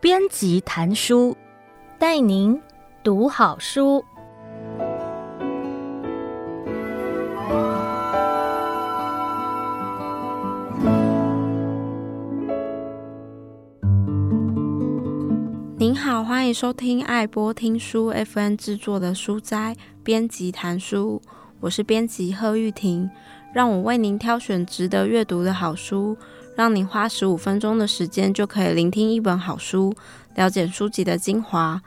[0.00, 1.36] 编辑谈书，
[1.98, 2.60] 带您
[3.02, 4.04] 读好书。
[15.76, 21.20] 您好，欢迎收听爱播听书 FM 制作的书斋编辑谈书，
[21.58, 23.10] 我是编辑贺玉婷，
[23.56, 26.14] 让我为您挑选值得阅读的好书。
[26.54, 29.94] 让您花十五分钟的时间就可以聆听一本好书，
[30.34, 31.80] 了解书籍的精华。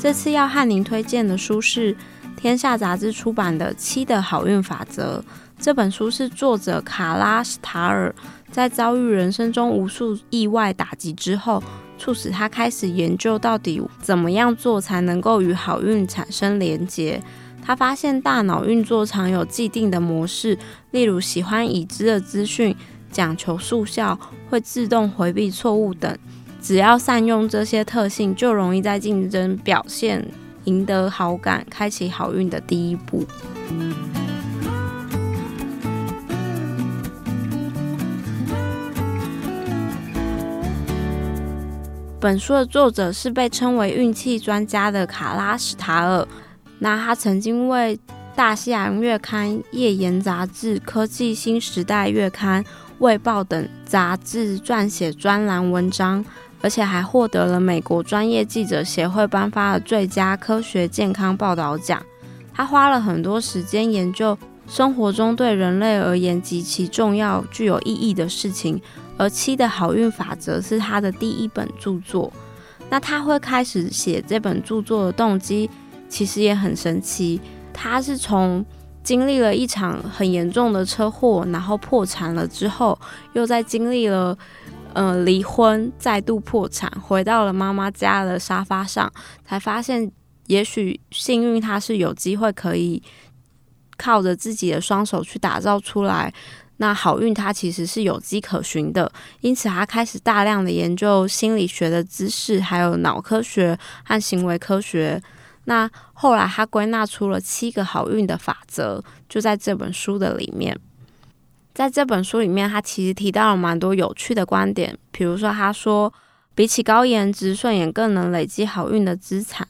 [0.00, 1.96] 这次要和您推荐的书是
[2.36, 5.22] 天下杂志出版的《七的好运法则》。
[5.60, 8.12] 这本书是作者卡拉史塔尔
[8.50, 11.62] 在遭遇人生中无数意外打击之后，
[12.00, 17.22] 促使他开始研究到底怎么样做才能够与好运产生连结。
[17.62, 20.56] 他发现大脑运作常有既定的模式，
[20.92, 22.74] 例如喜欢已知的资讯、
[23.12, 26.16] 讲求速效、会自动回避错误等。
[26.62, 30.26] 只要善用这些特性，就容易在竞争表现
[30.64, 33.26] 赢得好感，开启好运的第一步。
[42.20, 46.28] 本书的作者是被称为运气专家的卡拉史塔尔。
[46.78, 47.96] 那他曾经为
[48.36, 52.62] 《大西洋月刊》、《页岩杂志》、《科技新时代月刊》、
[52.98, 56.22] 《卫报》等杂志撰写专栏文章，
[56.60, 62.02] 而且还获得了美国专业记者协会颁发的最佳科学健康报道奖。
[62.52, 64.36] 他花了很多时间研究
[64.68, 68.78] 生活中对人类而言极其重要、具有意义的事情，
[69.20, 72.32] 而《七的好运法则》是他的第一本著作。
[72.88, 75.68] 那他会开始写这本著作的动机，
[76.08, 77.38] 其实也很神奇，
[77.70, 78.64] 他是从
[79.04, 82.98] 经历了一场很严重的车祸，然后破产了之后，
[83.34, 84.36] 又在经历了
[84.94, 89.12] 呃离婚，再度破产，回到了妈妈家的沙发上，
[89.44, 90.10] 才发现
[90.46, 93.02] 也许幸运他是有机会可以
[93.96, 96.32] 靠着自己的双手去打造出来，
[96.82, 105.22] 那好运它其实是有迹可循的，因此他开始大量的研究心理学的知识，还有脑科学和行为科学。
[105.64, 110.74] 那后来，他归纳出了七个好运的法则，就在这本书的里面。
[111.74, 116.10] 在这本书里面，他其实提到了蛮多有趣的观点，比如说，他说，
[116.54, 119.68] 比起高颜值，顺眼更能累积好运的资产。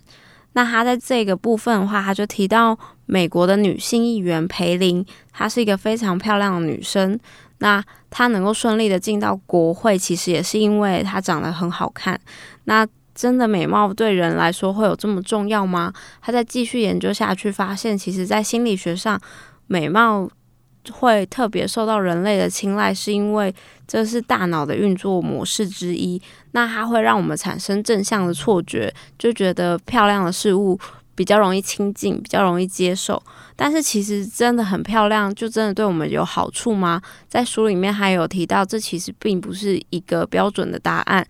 [0.53, 7.19] 那他在这个部分的话，他就提到美国的女性议员培林，她是一个非常漂亮的女生。
[7.59, 12.21] 那她能够顺利的进到国会，其实也是因为她长得很好看。
[12.65, 15.93] 那真的美貌对人来说会有这么重要吗？
[16.23, 19.21] 他在继续研究下去，发现其实，在心理学上，
[19.67, 20.29] 美貌
[20.93, 23.55] 会特别受到人类的青睐，是因为
[23.87, 26.21] 这是大脑的运作模式之一。
[26.53, 30.79] 那它会让我们产生正向的错觉，就觉得漂亮的事物
[31.15, 33.23] 比较容易亲近，比较容易接受。
[33.55, 37.03] 但是其实真的很漂亮，就真的对我们有好处吗？
[37.29, 41.27] 在书里面还有提到，这其实并不是一个标准的答案。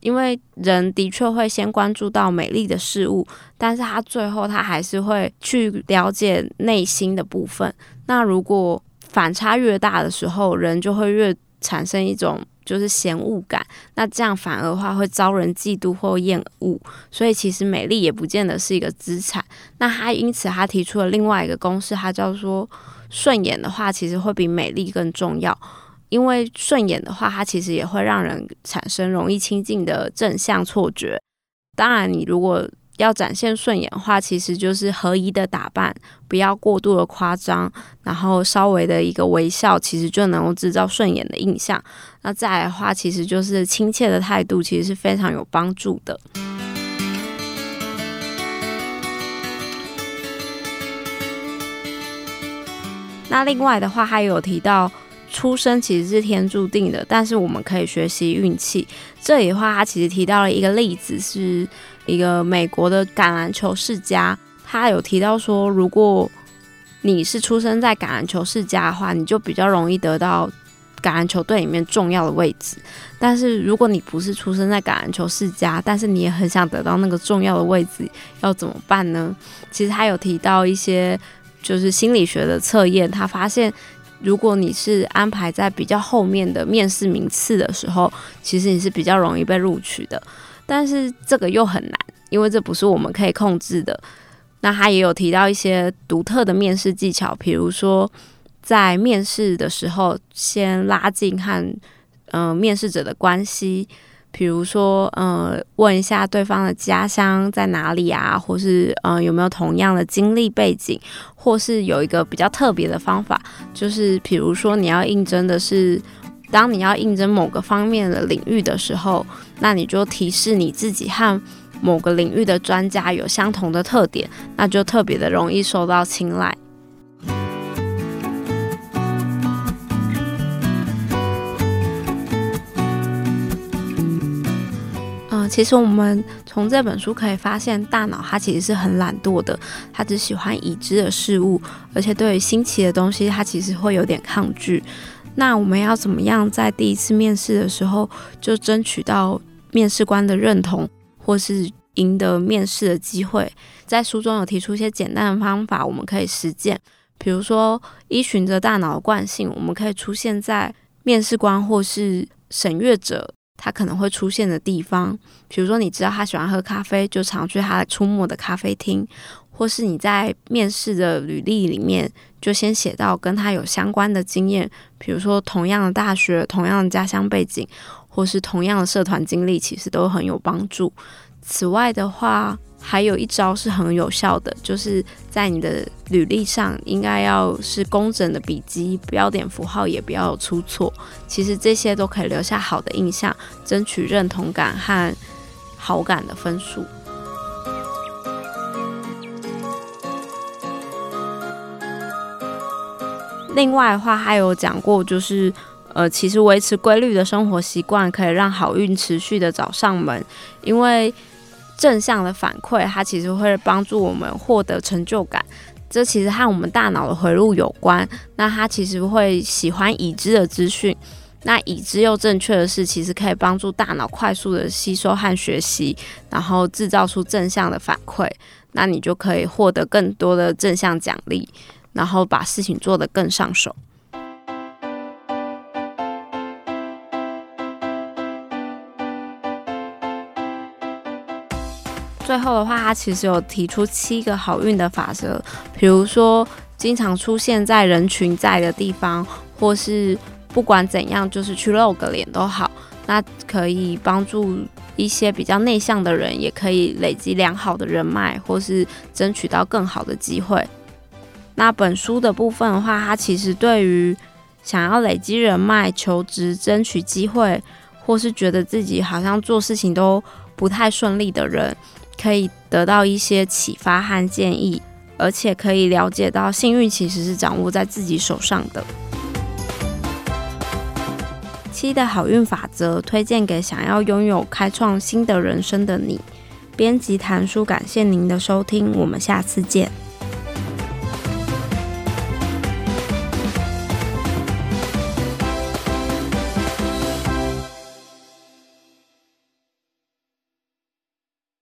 [0.00, 3.26] 因为人的确会先关注到美丽的事物，
[3.56, 7.72] 但是他最后他还是会去了解内心的部分。
[8.06, 8.80] 那如果
[9.18, 13.66] 反差越大的时候，人就会越产生一种就是嫌恶感。
[13.96, 16.80] 那这样反而的话会遭人嫉妒或厌恶。
[17.10, 19.44] 所以其实美丽也不见得是一个资产。
[19.78, 22.70] 那他因此他提出了另外一个公式，他叫做
[23.10, 25.58] 顺眼的话，其实会比美丽更重要。
[26.10, 31.20] 因为顺眼的话，它其实也会让人产生容易亲近的正向错觉。
[31.74, 32.64] 当然，你如果
[32.98, 35.94] 要展现顺眼的话，其实就是合宜的打扮，
[36.28, 37.72] 不要过度的夸张，
[38.02, 41.82] 然后稍微的一个微笑，其实就能够制造顺眼的印象。
[42.22, 46.20] 那再来的话，其实就是亲切的态度，其实是非常有帮助的。
[53.30, 54.90] 那另外的话，还有提到。
[55.30, 58.88] 出生其实是天注定的，但是我们可以学习运气。
[59.20, 61.68] 这里的话，他其实提到了一个例子，是
[62.06, 64.36] 一个美国的橄榄球世家。
[64.64, 66.30] 他有提到说，如果
[67.02, 70.50] 你是出生在橄榄球世家的话，你就比较容易得到
[71.02, 72.76] 橄榄球队里面重要的位置。
[73.18, 78.10] 但是如果你不是出生在橄榄球世家，但是你也很想得到那个重要的位置，
[78.40, 79.36] 要怎么办呢？
[79.70, 81.18] 其实他有提到一些
[81.62, 83.70] 就是心理学的测验，他发现。
[84.20, 88.12] 如果你是安排在比较后面的面试名次的时候，
[88.42, 90.22] 其实你是比较容易被录取的。
[90.66, 91.98] 但是这个又很难，
[92.30, 93.98] 因为这不是我们可以控制的。
[94.60, 98.10] 那他也有提到一些独特的面试技巧，比如说
[98.60, 101.74] 在面试的时候，先拉近和
[102.32, 103.88] 嗯、面试者的关系，
[104.30, 111.00] 比如说呃问一下对方的家乡在哪里啊，或是呃有没有同样的经历背景，
[111.34, 113.40] 或是有一个比较特别的方法，
[113.74, 116.00] 就是比如说你要应征的是，
[116.50, 119.26] 当你要应征某个方面的领域的时候，
[119.60, 121.40] 那你就提示你自己和
[121.80, 126.56] 某个领域的专家有相同的特点，那就特别的容易受到青睐。
[135.48, 139.58] 其实我们从这本书可以发现，大脑它其实是很懒惰的，
[139.92, 141.60] 它只喜欢已知的事物，
[141.94, 144.82] 而且对于新奇的东西，它其实会有点抗拒。
[145.34, 148.08] 那我们要怎么样在第一次面试的时候
[148.40, 149.40] 就争取到
[149.72, 150.88] 面试官的认同？
[151.18, 153.52] 或是赢得面试的机会，
[153.84, 156.80] 在书中有提出一些简单的方法，我们可以实践。
[157.18, 165.18] 比如说，依循着大脑的惯性，我们可以出现在面试官或是审阅者他可能会出现的地方。
[165.48, 169.04] 比如说，你知道他喜欢喝咖啡，就常去他出没的咖啡厅；
[169.50, 172.10] 或是你在面试的履历里面，
[172.40, 177.68] 就先写到跟他有相关的经验，比如说同样的大学、同样的家乡背景。
[178.10, 180.92] 或是同样的社团经历，其实都很有帮助。
[181.40, 190.92] 此外的话，还有一招是很有效的，就是在你的履历上应该要是工整的笔迹，标点符号也不要有出错。
[191.26, 193.34] 其实这些都可以留下好的印象，
[193.64, 195.14] 争取认同感和
[195.76, 196.84] 好感的分数。
[203.54, 205.52] 另外的话，还有讲过就是。
[205.94, 210.24] 呃，其实维持规律的生活习惯可以让好运持续的找上门，
[210.62, 211.12] 因为
[211.78, 215.42] 正向的反馈，它其实会帮助我们获得成就感。
[215.88, 218.06] 这其实和我们大脑的回路有关。
[218.36, 220.94] 那它其实会喜欢已知的资讯，
[221.44, 225.96] 那已知又正确的事，其实可以帮助大脑快速的吸收和学习，
[226.28, 228.28] 然后制造出正向的反馈。
[228.72, 231.48] 那你就可以获得更多的正向奖励，
[231.94, 233.74] 然后把事情做得更上手。
[242.28, 245.42] 最后的话，他其实有提出七个好运的法则，
[245.78, 246.46] 比如说
[246.76, 249.26] 经常出现在人群在的地方，
[249.58, 250.16] 或是
[250.48, 252.70] 不管怎样，就是去露个脸都好，
[253.06, 254.58] 那可以帮助
[254.94, 260.62] 一些比较内向的人，也可以累积良好的人脉，或是争取到更好的机会。
[261.54, 264.14] 那本书的部分的话，它其实对于
[264.62, 267.62] 想要累积人脉、求职、争取机会，
[268.04, 270.22] 或是觉得自己好像做事情都
[270.54, 271.74] 不太顺利的人，
[272.20, 274.82] 可以得到一些启发和建议，
[275.16, 278.84] 而且可以了解到幸运其实是掌握在自己手上的。
[281.72, 286.20] 七的好运法则推荐给想要拥有开创新的人生的你。
[286.76, 289.90] 编辑谭叔，感谢您的收听，我们下次见。